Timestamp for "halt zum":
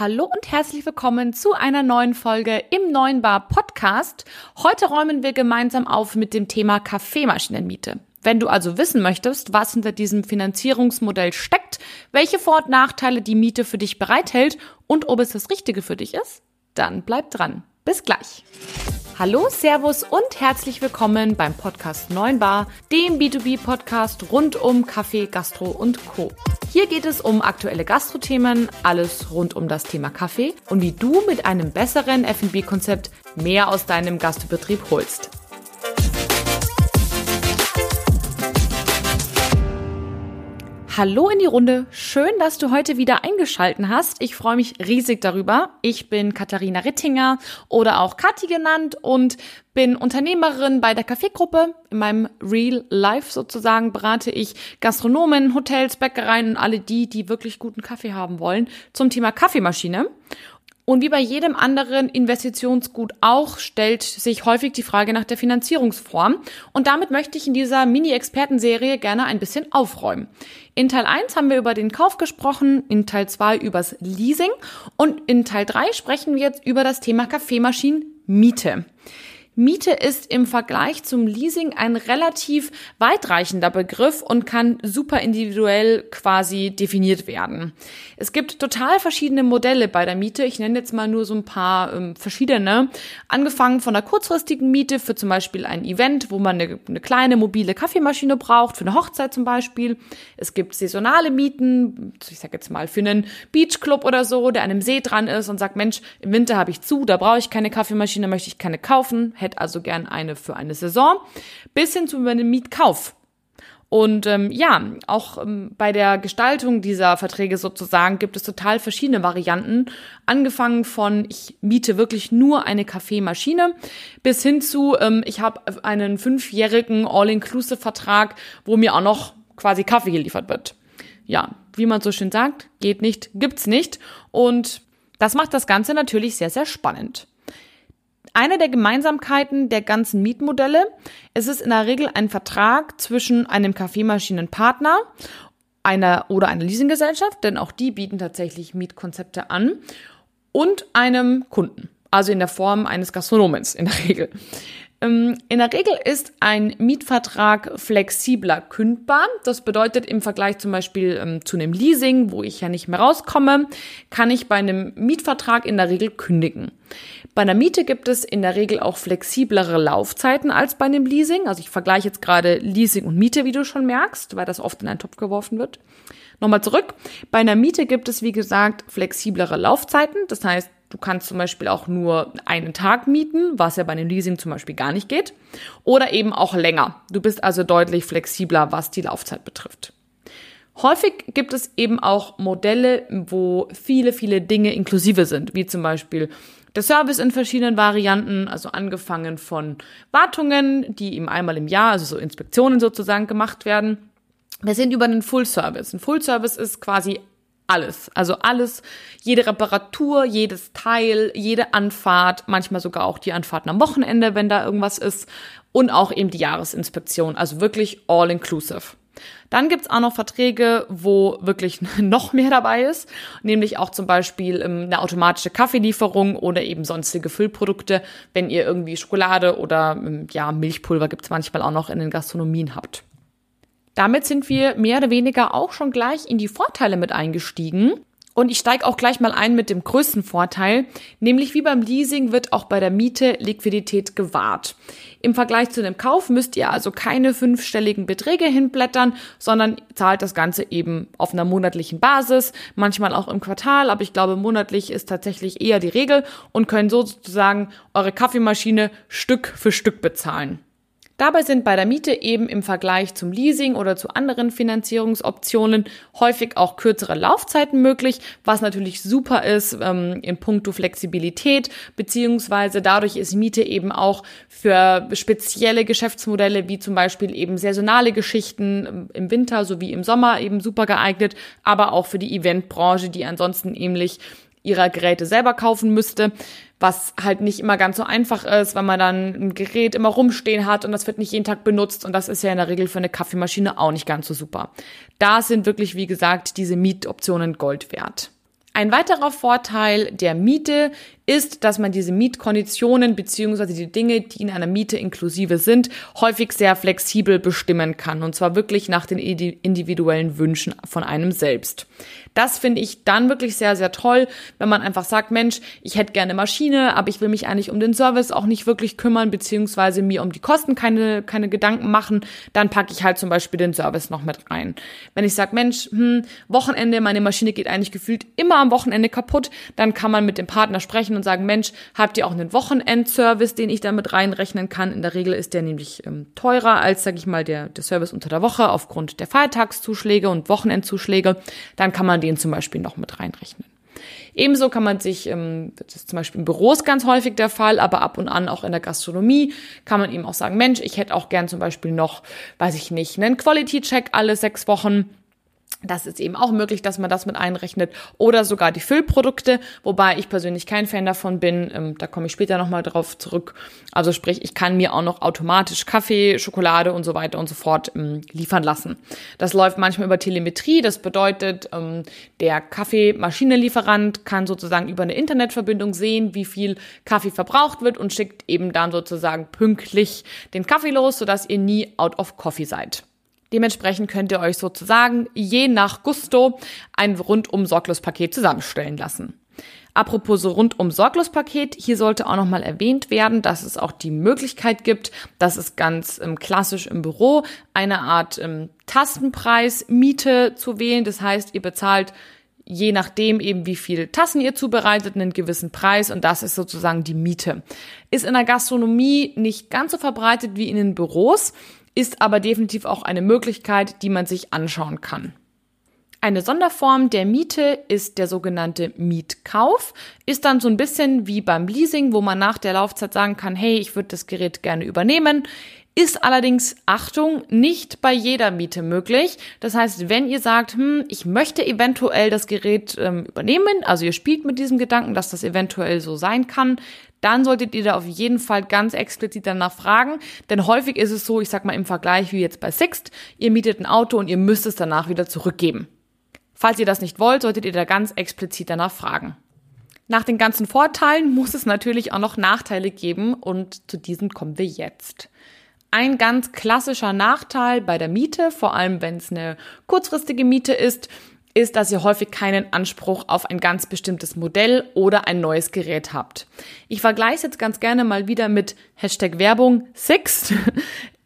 323.02-323.30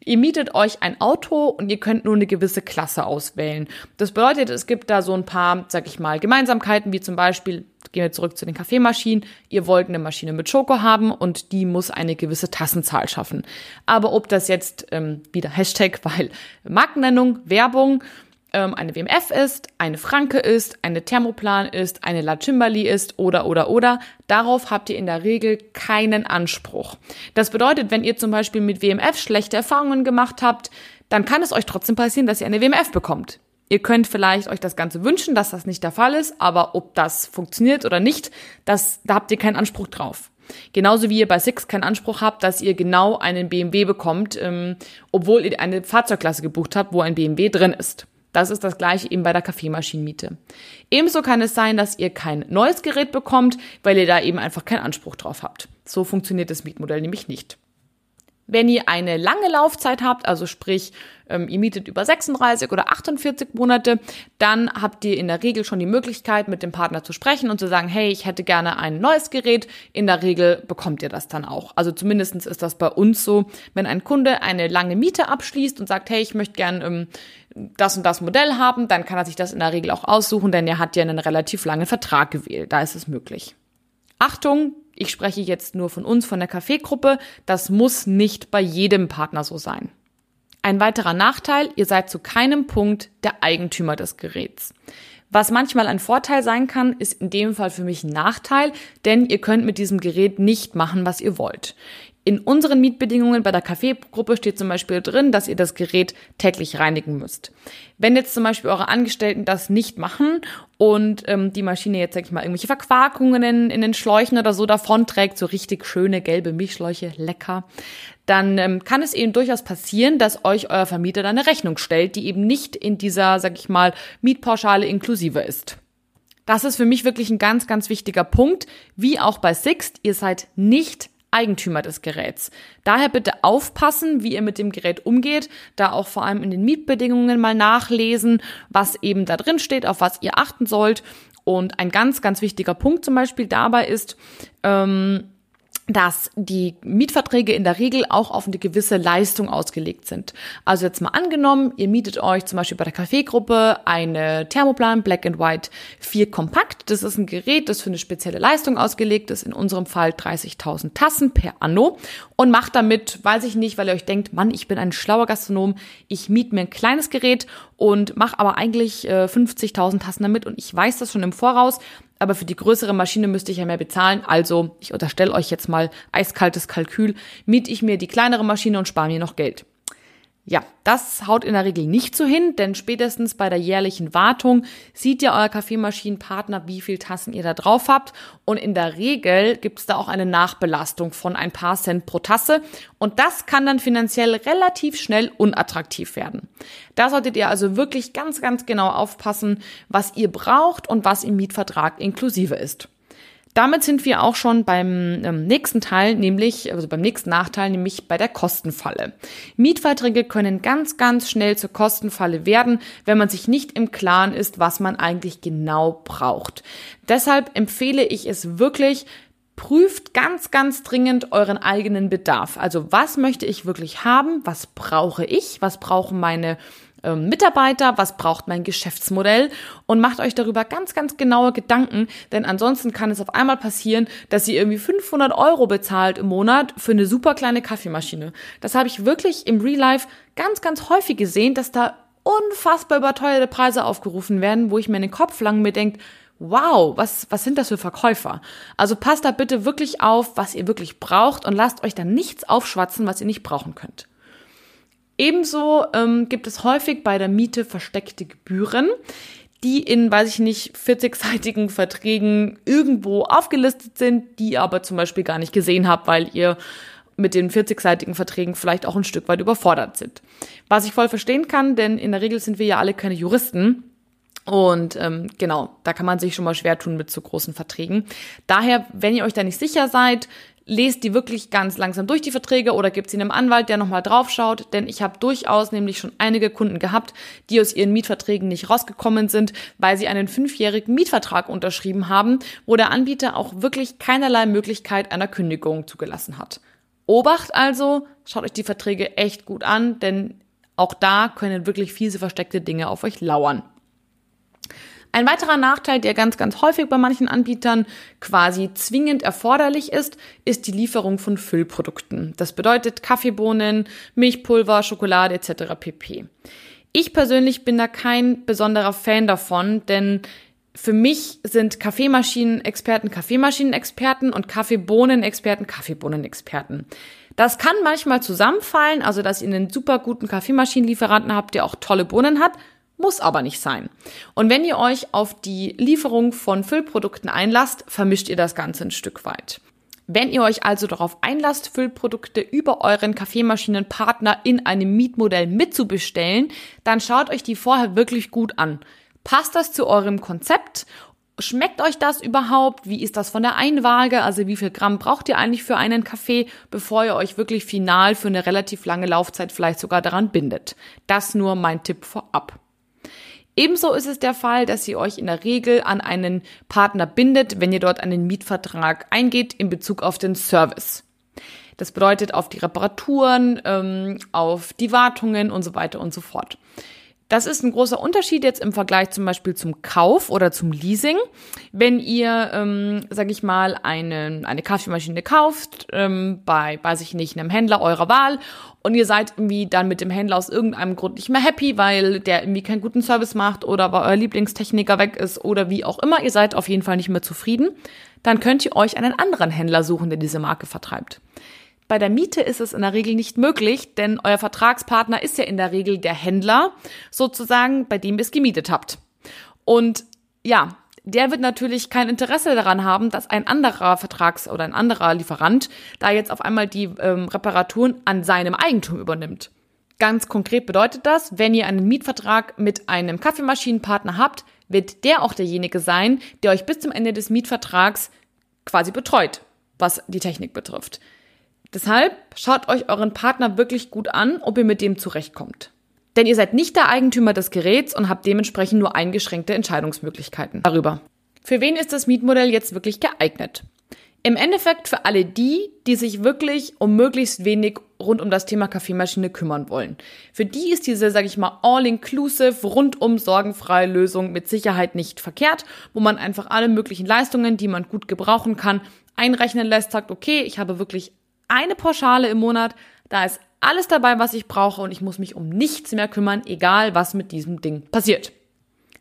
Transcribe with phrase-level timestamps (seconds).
[0.07, 3.67] Ihr mietet euch ein Auto und ihr könnt nur eine gewisse Klasse auswählen.
[3.97, 7.65] Das bedeutet, es gibt da so ein paar, sag ich mal, Gemeinsamkeiten, wie zum Beispiel,
[7.91, 11.65] gehen wir zurück zu den Kaffeemaschinen, ihr wollt eine Maschine mit Schoko haben und die
[11.65, 13.45] muss eine gewisse Tassenzahl schaffen.
[13.87, 16.29] Aber ob das jetzt ähm, wieder Hashtag, weil
[16.63, 18.03] Markennennung, Werbung,
[18.55, 23.45] ähm, eine WMF ist, eine Franke ist, eine Thermoplan ist, eine La Cimbali ist oder
[23.45, 23.99] oder oder.
[24.27, 26.95] Darauf habt ihr in der Regel keinen Anspruch.
[27.33, 30.71] Das bedeutet, wenn ihr zum Beispiel mit WMF schlechte Erfahrungen gemacht habt,
[31.09, 33.39] dann kann es euch trotzdem passieren, dass ihr eine WMF bekommt.
[33.67, 36.95] Ihr könnt vielleicht euch das Ganze wünschen, dass das nicht der Fall ist, aber ob
[36.95, 38.31] das funktioniert oder nicht,
[38.63, 40.31] das, da habt ihr keinen Anspruch drauf.
[40.71, 44.77] Genauso wie ihr bei Six keinen Anspruch habt, dass ihr genau einen BMW bekommt, ähm,
[45.11, 48.07] obwohl ihr eine Fahrzeugklasse gebucht habt, wo ein BMW drin ist.
[48.35, 50.35] Das ist das gleiche eben bei der Kaffeemaschinenmiete.
[50.91, 54.65] Ebenso kann es sein, dass ihr kein neues Gerät bekommt, weil ihr da eben einfach
[54.65, 55.69] keinen Anspruch drauf habt.
[55.85, 57.57] So funktioniert das Mietmodell nämlich nicht.
[58.47, 60.93] Wenn ihr eine lange Laufzeit habt, also sprich,
[61.27, 63.99] ähm, ihr mietet über 36 oder 48 Monate,
[64.37, 67.59] dann habt ihr in der Regel schon die Möglichkeit, mit dem Partner zu sprechen und
[67.59, 69.67] zu sagen, hey, ich hätte gerne ein neues Gerät.
[69.93, 71.71] In der Regel bekommt ihr das dann auch.
[71.75, 75.87] Also zumindestens ist das bei uns so, wenn ein Kunde eine lange Miete abschließt und
[75.87, 77.07] sagt, hey, ich möchte gerne ähm,
[77.55, 80.51] das und das Modell haben, dann kann er sich das in der Regel auch aussuchen,
[80.51, 82.71] denn er hat ja einen relativ langen Vertrag gewählt.
[82.71, 83.55] Da ist es möglich.
[84.19, 87.19] Achtung, ich spreche jetzt nur von uns, von der Kaffeegruppe.
[87.45, 89.89] Das muss nicht bei jedem Partner so sein.
[90.61, 94.73] Ein weiterer Nachteil, ihr seid zu keinem Punkt der Eigentümer des Geräts.
[95.29, 98.71] Was manchmal ein Vorteil sein kann, ist in dem Fall für mich ein Nachteil,
[99.03, 101.75] denn ihr könnt mit diesem Gerät nicht machen, was ihr wollt.
[102.27, 106.79] In unseren Mietbedingungen bei der Kaffeegruppe steht zum Beispiel drin, dass ihr das Gerät täglich
[106.79, 107.51] reinigen müsst.
[107.99, 110.41] Wenn jetzt zum Beispiel eure Angestellten das nicht machen
[110.79, 114.55] und ähm, die Maschine jetzt, sag ich mal, irgendwelche Verquakungen in, in den Schläuchen oder
[114.55, 117.63] so davonträgt, so richtig schöne gelbe Milchschläuche, lecker,
[118.25, 122.15] dann ähm, kann es eben durchaus passieren, dass euch euer Vermieter dann eine Rechnung stellt,
[122.15, 125.77] die eben nicht in dieser, sag ich mal, Mietpauschale inklusive ist.
[126.47, 128.65] Das ist für mich wirklich ein ganz, ganz wichtiger Punkt.
[128.95, 132.49] Wie auch bei Sixt, ihr seid nicht Eigentümer des Geräts.
[132.83, 136.63] Daher bitte aufpassen, wie ihr mit dem Gerät umgeht, da auch vor allem in den
[136.63, 141.03] Mietbedingungen mal nachlesen, was eben da drin steht, auf was ihr achten sollt.
[141.43, 144.17] Und ein ganz, ganz wichtiger Punkt zum Beispiel dabei ist,
[144.63, 145.25] ähm,
[145.87, 150.33] dass die Mietverträge in der Regel auch auf eine gewisse Leistung ausgelegt sind.
[150.65, 155.27] Also jetzt mal angenommen, ihr mietet euch zum Beispiel bei der Kaffeegruppe eine Thermoplan Black
[155.27, 156.89] and White 4 Kompakt.
[156.89, 160.95] Das ist ein Gerät, das für eine spezielle Leistung ausgelegt ist, in unserem Fall 30.000
[160.95, 161.99] Tassen per Anno
[162.35, 165.27] und macht damit, weiß ich nicht, weil ihr euch denkt, Mann, ich bin ein schlauer
[165.27, 165.75] Gastronom,
[166.07, 167.45] ich miete mir ein kleines Gerät
[167.77, 171.79] und mache aber eigentlich äh, 50.000 Tassen damit und ich weiß das schon im Voraus,
[172.19, 174.23] aber für die größere Maschine müsste ich ja mehr bezahlen.
[174.25, 178.87] Also, ich unterstelle euch jetzt mal eiskaltes Kalkül, miete ich mir die kleinere Maschine und
[178.87, 179.65] spare mir noch Geld.
[180.47, 184.63] Ja, das haut in der Regel nicht so hin, denn spätestens bei der jährlichen Wartung
[184.93, 188.13] sieht ja euer Kaffeemaschinenpartner, wie viel Tassen ihr da drauf habt.
[188.45, 192.19] Und in der Regel gibt es da auch eine Nachbelastung von ein paar Cent pro
[192.19, 192.61] Tasse.
[192.99, 196.47] Und das kann dann finanziell relativ schnell unattraktiv werden.
[196.93, 201.37] Da solltet ihr also wirklich ganz, ganz genau aufpassen, was ihr braucht und was im
[201.37, 202.87] Mietvertrag inklusive ist.
[203.55, 208.09] Damit sind wir auch schon beim ähm, nächsten Teil, nämlich, also beim nächsten Nachteil, nämlich
[208.09, 209.13] bei der Kostenfalle.
[209.55, 214.59] Mietverträge können ganz, ganz schnell zur Kostenfalle werden, wenn man sich nicht im Klaren ist,
[214.59, 216.63] was man eigentlich genau braucht.
[217.07, 219.05] Deshalb empfehle ich es wirklich,
[219.55, 222.57] prüft ganz, ganz dringend euren eigenen Bedarf.
[222.57, 224.41] Also was möchte ich wirklich haben?
[224.43, 225.61] Was brauche ich?
[225.61, 226.57] Was brauchen meine
[227.05, 229.49] ähm, Mitarbeiter, was braucht mein Geschäftsmodell
[229.85, 234.07] und macht euch darüber ganz, ganz genaue Gedanken, denn ansonsten kann es auf einmal passieren,
[234.29, 238.33] dass ihr irgendwie 500 Euro bezahlt im Monat für eine super kleine Kaffeemaschine.
[238.61, 243.47] Das habe ich wirklich im Real Life ganz, ganz häufig gesehen, dass da unfassbar überteuerte
[243.47, 246.01] Preise aufgerufen werden, wo ich mir in den Kopf lang mir denkt,
[246.39, 248.41] wow, was, was sind das für Verkäufer?
[248.77, 252.43] Also passt da bitte wirklich auf, was ihr wirklich braucht und lasst euch da nichts
[252.43, 254.07] aufschwatzen, was ihr nicht brauchen könnt.
[255.17, 258.89] Ebenso ähm, gibt es häufig bei der Miete versteckte Gebühren,
[259.63, 265.23] die in, weiß ich nicht, 40-seitigen Verträgen irgendwo aufgelistet sind, die ihr aber zum Beispiel
[265.23, 266.57] gar nicht gesehen habt, weil ihr
[267.17, 270.21] mit den 40-seitigen Verträgen vielleicht auch ein Stück weit überfordert sind.
[270.67, 273.83] Was ich voll verstehen kann, denn in der Regel sind wir ja alle keine Juristen.
[274.43, 278.05] Und ähm, genau, da kann man sich schon mal schwer tun mit so großen Verträgen.
[278.45, 280.27] Daher, wenn ihr euch da nicht sicher seid,
[280.65, 284.01] lest die wirklich ganz langsam durch die Verträge oder gibt sie einem Anwalt, der nochmal
[284.01, 287.13] draufschaut, denn ich habe durchaus nämlich schon einige Kunden gehabt,
[287.49, 292.75] die aus ihren Mietverträgen nicht rausgekommen sind, weil sie einen fünfjährigen Mietvertrag unterschrieben haben, wo
[292.75, 296.59] der Anbieter auch wirklich keinerlei Möglichkeit einer Kündigung zugelassen hat.
[297.05, 300.41] Obacht also, schaut euch die Verträge echt gut an, denn
[300.75, 303.61] auch da können wirklich fiese versteckte Dinge auf euch lauern.
[305.15, 307.85] Ein weiterer Nachteil, der ganz, ganz häufig bei manchen Anbietern
[308.19, 312.33] quasi zwingend erforderlich ist, ist die Lieferung von Füllprodukten.
[312.35, 315.73] Das bedeutet Kaffeebohnen, Milchpulver, Schokolade etc.
[315.79, 316.25] pp.
[316.91, 320.21] Ich persönlich bin da kein besonderer Fan davon, denn
[320.75, 326.87] für mich sind Kaffeemaschinen-Experten Kaffeemaschinen-Experten und Kaffeebohnen-Experten Kaffeebohnen-Experten.
[327.37, 332.03] Das kann manchmal zusammenfallen, also dass ihr einen super guten Kaffeemaschinenlieferanten habt, der auch tolle
[332.03, 332.51] Bohnen hat,
[332.97, 333.89] muss aber nicht sein.
[334.33, 338.91] Und wenn ihr euch auf die Lieferung von Füllprodukten einlasst, vermischt ihr das Ganze ein
[338.91, 339.61] Stück weit.
[340.07, 346.49] Wenn ihr euch also darauf einlasst, Füllprodukte über euren Kaffeemaschinenpartner in einem Mietmodell mitzubestellen,
[346.83, 348.79] dann schaut euch die vorher wirklich gut an.
[349.23, 350.85] Passt das zu eurem Konzept?
[351.39, 352.87] Schmeckt euch das überhaupt?
[352.87, 354.21] Wie ist das von der Einwaage?
[354.21, 358.13] Also wie viel Gramm braucht ihr eigentlich für einen Kaffee, bevor ihr euch wirklich final
[358.13, 360.75] für eine relativ lange Laufzeit vielleicht sogar daran bindet?
[361.07, 362.59] Das nur mein Tipp vorab.
[363.55, 367.61] Ebenso ist es der Fall, dass ihr euch in der Regel an einen Partner bindet,
[367.61, 371.03] wenn ihr dort einen Mietvertrag eingeht in Bezug auf den Service.
[371.77, 376.57] Das bedeutet auf die Reparaturen, ähm, auf die Wartungen und so weiter und so fort.
[377.27, 381.17] Das ist ein großer Unterschied jetzt im Vergleich zum Beispiel zum Kauf oder zum Leasing.
[381.71, 387.37] Wenn ihr, ähm, sag ich mal, eine, eine Kaffeemaschine kauft, ähm, bei, weiß ich nicht,
[387.37, 388.37] einem Händler eurer Wahl
[388.83, 392.19] und ihr seid irgendwie dann mit dem Händler aus irgendeinem Grund nicht mehr happy, weil
[392.19, 395.97] der irgendwie keinen guten Service macht oder weil euer Lieblingstechniker weg ist oder wie auch
[395.97, 397.69] immer, ihr seid auf jeden Fall nicht mehr zufrieden,
[398.21, 401.21] dann könnt ihr euch einen anderen Händler suchen, der diese Marke vertreibt.
[401.87, 405.43] Bei der Miete ist es in der Regel nicht möglich, denn euer Vertragspartner ist ja
[405.43, 406.73] in der Regel der Händler,
[407.11, 408.97] sozusagen, bei dem ihr es gemietet habt.
[409.65, 410.03] Und
[410.43, 415.13] ja, der wird natürlich kein Interesse daran haben, dass ein anderer Vertrags- oder ein anderer
[415.13, 419.51] Lieferant da jetzt auf einmal die ähm, Reparaturen an seinem Eigentum übernimmt.
[419.99, 425.33] Ganz konkret bedeutet das, wenn ihr einen Mietvertrag mit einem Kaffeemaschinenpartner habt, wird der auch
[425.33, 428.09] derjenige sein, der euch bis zum Ende des Mietvertrags
[428.65, 429.41] quasi betreut,
[429.77, 430.99] was die Technik betrifft.
[431.75, 435.71] Deshalb schaut euch euren Partner wirklich gut an, ob ihr mit dem zurechtkommt.
[436.15, 441.01] Denn ihr seid nicht der Eigentümer des Geräts und habt dementsprechend nur eingeschränkte Entscheidungsmöglichkeiten darüber.
[441.43, 443.63] Für wen ist das Mietmodell jetzt wirklich geeignet?
[444.23, 448.67] Im Endeffekt für alle die, die sich wirklich um möglichst wenig rund um das Thema
[448.69, 449.97] Kaffeemaschine kümmern wollen.
[450.31, 455.65] Für die ist diese, sage ich mal, all-inclusive, rundum sorgenfreie Lösung mit Sicherheit nicht verkehrt,
[455.93, 458.79] wo man einfach alle möglichen Leistungen, die man gut gebrauchen kann,
[459.17, 461.11] einrechnen lässt, sagt, okay, ich habe wirklich
[461.47, 462.75] eine Pauschale im Monat,
[463.09, 466.43] da ist alles dabei, was ich brauche und ich muss mich um nichts mehr kümmern,
[466.45, 468.31] egal was mit diesem Ding passiert.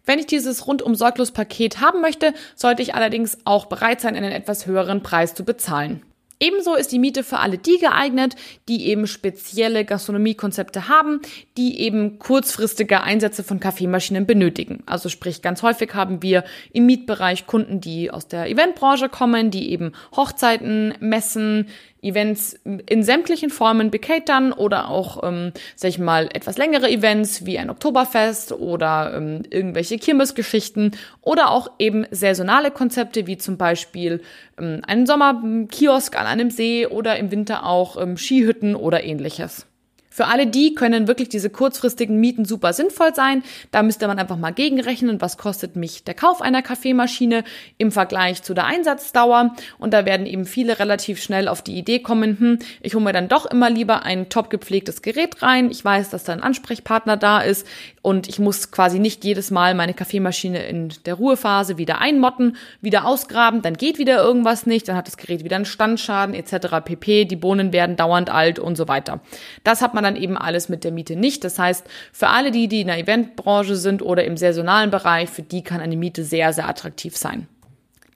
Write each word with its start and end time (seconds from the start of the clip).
Wenn 0.06 0.18
ich 0.18 0.26
dieses 0.26 0.66
rundum 0.66 0.94
sorglos 0.94 1.32
Paket 1.32 1.80
haben 1.80 2.00
möchte, 2.00 2.34
sollte 2.56 2.82
ich 2.82 2.94
allerdings 2.94 3.38
auch 3.44 3.66
bereit 3.66 4.00
sein, 4.00 4.16
einen 4.16 4.32
etwas 4.32 4.66
höheren 4.66 5.02
Preis 5.02 5.34
zu 5.34 5.44
bezahlen. 5.44 6.02
Ebenso 6.40 6.74
ist 6.74 6.92
die 6.92 6.98
Miete 6.98 7.22
für 7.22 7.38
alle 7.38 7.58
die 7.58 7.78
geeignet, 7.78 8.34
die 8.68 8.88
eben 8.88 9.06
spezielle 9.06 9.84
Gastronomiekonzepte 9.84 10.88
haben, 10.88 11.20
die 11.56 11.80
eben 11.80 12.18
kurzfristige 12.18 13.02
Einsätze 13.02 13.44
von 13.44 13.60
Kaffeemaschinen 13.60 14.26
benötigen. 14.26 14.82
Also 14.84 15.08
sprich, 15.08 15.42
ganz 15.42 15.62
häufig 15.62 15.94
haben 15.94 16.22
wir 16.22 16.44
im 16.72 16.86
Mietbereich 16.86 17.46
Kunden, 17.46 17.80
die 17.80 18.10
aus 18.10 18.26
der 18.26 18.48
Eventbranche 18.50 19.08
kommen, 19.08 19.50
die 19.50 19.70
eben 19.70 19.92
Hochzeiten, 20.16 20.92
Messen, 21.00 21.68
Events 22.04 22.58
in 22.64 23.02
sämtlichen 23.02 23.50
Formen 23.50 23.90
bekatern 23.90 24.52
oder 24.52 24.88
auch, 24.88 25.22
ähm, 25.22 25.52
sag 25.76 25.88
ich 25.88 25.98
mal, 25.98 26.28
etwas 26.32 26.58
längere 26.58 26.90
Events 26.90 27.46
wie 27.46 27.58
ein 27.58 27.70
Oktoberfest 27.70 28.52
oder 28.52 29.14
ähm, 29.16 29.42
irgendwelche 29.50 29.98
Kirmesgeschichten 29.98 30.92
oder 31.20 31.50
auch 31.50 31.70
eben 31.78 32.06
saisonale 32.10 32.70
Konzepte 32.70 33.26
wie 33.26 33.38
zum 33.38 33.56
Beispiel 33.56 34.22
ähm, 34.58 34.82
einen 34.86 35.06
Sommerkiosk 35.06 36.18
an 36.18 36.26
einem 36.26 36.50
See 36.50 36.86
oder 36.86 37.16
im 37.16 37.30
Winter 37.30 37.66
auch 37.66 38.00
ähm, 38.00 38.16
Skihütten 38.16 38.76
oder 38.76 39.02
ähnliches. 39.02 39.66
Für 40.14 40.26
alle 40.26 40.46
die 40.46 40.76
können 40.76 41.08
wirklich 41.08 41.28
diese 41.28 41.50
kurzfristigen 41.50 42.20
Mieten 42.20 42.44
super 42.44 42.72
sinnvoll 42.72 43.16
sein. 43.16 43.42
Da 43.72 43.82
müsste 43.82 44.06
man 44.06 44.20
einfach 44.20 44.36
mal 44.36 44.52
gegenrechnen, 44.52 45.20
was 45.20 45.38
kostet 45.38 45.74
mich 45.74 46.04
der 46.04 46.14
Kauf 46.14 46.40
einer 46.40 46.62
Kaffeemaschine 46.62 47.42
im 47.78 47.90
Vergleich 47.90 48.44
zu 48.44 48.54
der 48.54 48.66
Einsatzdauer. 48.66 49.56
Und 49.76 49.92
da 49.92 50.04
werden 50.06 50.26
eben 50.26 50.44
viele 50.44 50.78
relativ 50.78 51.20
schnell 51.20 51.48
auf 51.48 51.62
die 51.62 51.76
Idee 51.76 51.98
kommen, 51.98 52.38
hm, 52.38 52.58
ich 52.80 52.94
hole 52.94 53.02
mir 53.02 53.12
dann 53.12 53.26
doch 53.26 53.44
immer 53.44 53.68
lieber 53.68 54.04
ein 54.04 54.28
top 54.28 54.50
gepflegtes 54.50 55.02
Gerät 55.02 55.42
rein. 55.42 55.68
Ich 55.68 55.84
weiß, 55.84 56.10
dass 56.10 56.22
da 56.22 56.32
ein 56.32 56.44
Ansprechpartner 56.44 57.16
da 57.16 57.40
ist 57.40 57.66
und 58.00 58.28
ich 58.28 58.38
muss 58.38 58.70
quasi 58.70 59.00
nicht 59.00 59.24
jedes 59.24 59.50
Mal 59.50 59.74
meine 59.74 59.94
Kaffeemaschine 59.94 60.64
in 60.64 60.92
der 61.06 61.14
Ruhephase 61.14 61.76
wieder 61.76 62.00
einmotten, 62.00 62.56
wieder 62.80 63.04
ausgraben, 63.04 63.62
dann 63.62 63.74
geht 63.74 63.98
wieder 63.98 64.22
irgendwas 64.22 64.64
nicht, 64.64 64.86
dann 64.86 64.94
hat 64.94 65.08
das 65.08 65.16
Gerät 65.16 65.42
wieder 65.42 65.56
einen 65.56 65.64
Standschaden 65.64 66.36
etc. 66.36 66.84
pp. 66.84 67.24
Die 67.24 67.34
Bohnen 67.34 67.72
werden 67.72 67.96
dauernd 67.96 68.30
alt 68.30 68.60
und 68.60 68.76
so 68.76 68.86
weiter. 68.86 69.20
Das 69.64 69.82
hat 69.82 69.92
man 69.92 70.03
dann 70.04 70.16
eben 70.16 70.36
alles 70.38 70.68
mit 70.68 70.84
der 70.84 70.92
Miete 70.92 71.16
nicht. 71.16 71.42
Das 71.42 71.58
heißt, 71.58 71.84
für 72.12 72.28
alle 72.28 72.50
die, 72.50 72.68
die 72.68 72.82
in 72.82 72.86
der 72.86 72.98
Eventbranche 72.98 73.76
sind 73.76 74.02
oder 74.02 74.24
im 74.24 74.36
saisonalen 74.36 74.90
Bereich, 74.90 75.28
für 75.28 75.42
die 75.42 75.62
kann 75.62 75.80
eine 75.80 75.96
Miete 75.96 76.22
sehr, 76.22 76.52
sehr 76.52 76.68
attraktiv 76.68 77.16
sein. 77.16 77.48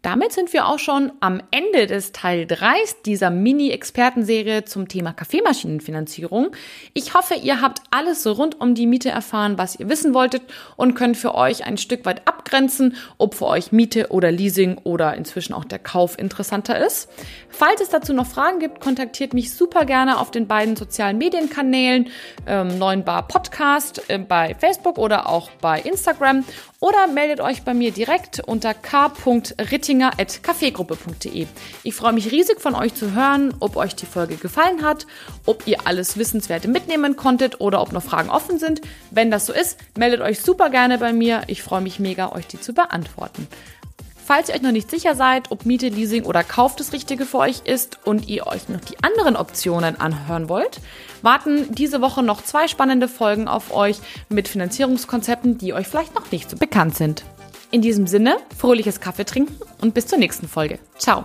Damit 0.03 0.33
sind 0.33 0.53
wir 0.53 0.69
auch 0.69 0.79
schon 0.79 1.11
am 1.19 1.43
Ende 1.51 1.89
des 1.89 2.13
Teil 2.13 2.47
3 2.47 2.73
dieser 3.05 3.31
Mini-Expertenserie 3.31 4.65
zum 4.65 4.87
Thema 4.87 5.13
Kaffeemaschinenfinanzierung. 5.13 6.53
Ich 6.95 7.15
hoffe, 7.15 7.35
ihr 7.35 7.61
habt 7.61 7.83
alles 7.91 8.23
so 8.23 8.31
rund 8.31 8.61
um 8.61 8.77
die 8.77 8.87
Miete 8.87 9.11
erfahren, 9.11 9.59
was 9.59 9.79
ihr 9.81 9.89
wissen 9.89 10.15
wolltet 10.15 10.43
und 10.77 10.95
könnt 10.95 11.17
für 11.17 11.35
euch 11.35 11.67
ein 11.67 11.79
Stück 11.79 12.07
weit 12.07 12.29
abgrenzen, 12.29 12.95
ob 13.19 13.35
für 13.35 13.47
euch 13.47 13.73
Miete 13.73 14.09
oder 14.11 14.31
Leasing 14.31 14.79
oder 14.85 15.17
inzwischen 15.17 15.53
auch 15.53 15.65
der 15.65 15.81
Kauf 15.81 16.17
interessanter 16.17 16.79
ist. 16.79 17.09
Falls 17.49 17.81
es 17.81 17.89
dazu 17.89 18.13
noch 18.13 18.27
Fragen 18.27 18.61
gibt, 18.61 18.81
kontaktiert 18.81 19.35
mich 19.35 19.53
super 19.53 19.85
gerne 19.85 20.21
auf 20.21 20.31
den 20.31 20.47
beiden 20.47 20.77
sozialen 20.77 21.19
Medienkanälen, 21.19 22.09
ähm, 22.47 22.79
9 22.79 23.03
Bar 23.03 23.27
Podcast 23.27 24.09
äh, 24.09 24.19
bei 24.19 24.55
Facebook 24.55 24.97
oder 24.97 25.29
auch 25.29 25.51
bei 25.61 25.81
Instagram 25.81 26.45
oder 26.81 27.09
meldet 27.09 27.41
euch 27.41 27.63
bei 27.63 27.75
mir 27.75 27.91
direkt 27.91 28.39
unter 28.41 28.73
k.rittinger.kaffeegruppe.de. 28.73 31.49
Ich 31.83 31.95
freue 31.95 32.13
mich 32.13 32.31
riesig 32.31 32.61
von 32.61 32.77
euch 32.77 32.95
zu 32.95 33.15
hören, 33.15 33.53
ob 33.59 33.75
euch 33.77 33.97
die 33.97 34.07
Folge 34.07 34.37
gefallen 34.37 34.85
hat, 34.85 35.09
ob 35.45 35.67
ihr 35.67 35.79
alles 35.87 36.17
Wissenswerte 36.17 36.69
mitnehmen 36.69 37.17
konntet 37.17 37.61
oder 37.61 37.83
ob 37.83 37.91
noch 37.93 38.05
Fragen 38.05 38.31
offen 38.31 38.61
sind. 38.61 38.81
Wenn 39.11 39.33
das 39.33 39.47
so 39.47 39.53
ist, 39.53 39.79
meldet 39.97 40.21
euch 40.21 40.41
super 40.41 40.71
gerne 40.71 40.99
bei 40.99 41.13
mir. 41.13 41.43
Ich 41.49 41.63
freue 41.63 41.81
mich 41.81 41.99
mega, 41.99 42.31
euch 42.33 42.47
die 42.47 42.61
zu 42.61 42.73
beantworten. 42.73 43.49
Falls 44.29 44.51
ihr 44.51 44.57
euch 44.57 44.61
noch 44.61 44.73
nicht 44.73 44.91
sicher 44.91 45.15
seid, 45.15 45.51
ob 45.51 45.65
Miete, 45.65 45.89
Leasing 45.89 46.25
oder 46.25 46.45
Kauf 46.45 46.77
das 46.77 46.93
Richtige 46.93 47.25
für 47.25 47.39
euch 47.39 47.63
ist 47.65 47.99
und 48.05 48.29
ihr 48.29 48.47
euch 48.47 48.69
noch 48.69 48.81
die 48.81 49.03
anderen 49.03 49.37
Optionen 49.37 49.99
anhören 49.99 50.51
wollt, 50.51 50.83
warten 51.23 51.75
diese 51.75 52.03
Woche 52.03 52.23
noch 52.23 52.43
zwei 52.43 52.69
spannende 52.69 53.09
Folgen 53.09 53.49
auf 53.49 53.73
euch 53.73 53.97
mit 54.29 54.47
Finanzierungskonzepten, 54.47 55.57
die 55.57 55.73
euch 55.73 55.87
vielleicht 55.87 56.15
noch 56.15 56.31
nicht 56.31 56.51
so 56.51 56.59
bekannt 56.59 56.95
sind. 56.95 57.25
In 57.71 57.81
diesem 57.81 58.07
Sinne, 58.07 58.37
fröhliches 58.55 59.01
Kaffee 59.01 59.25
trinken 59.25 59.57
und 59.81 59.95
bis 59.95 60.09
zur 60.09 60.19
nächsten 60.19 60.47
Folge. 60.47 60.79
Ciao! 60.99 61.25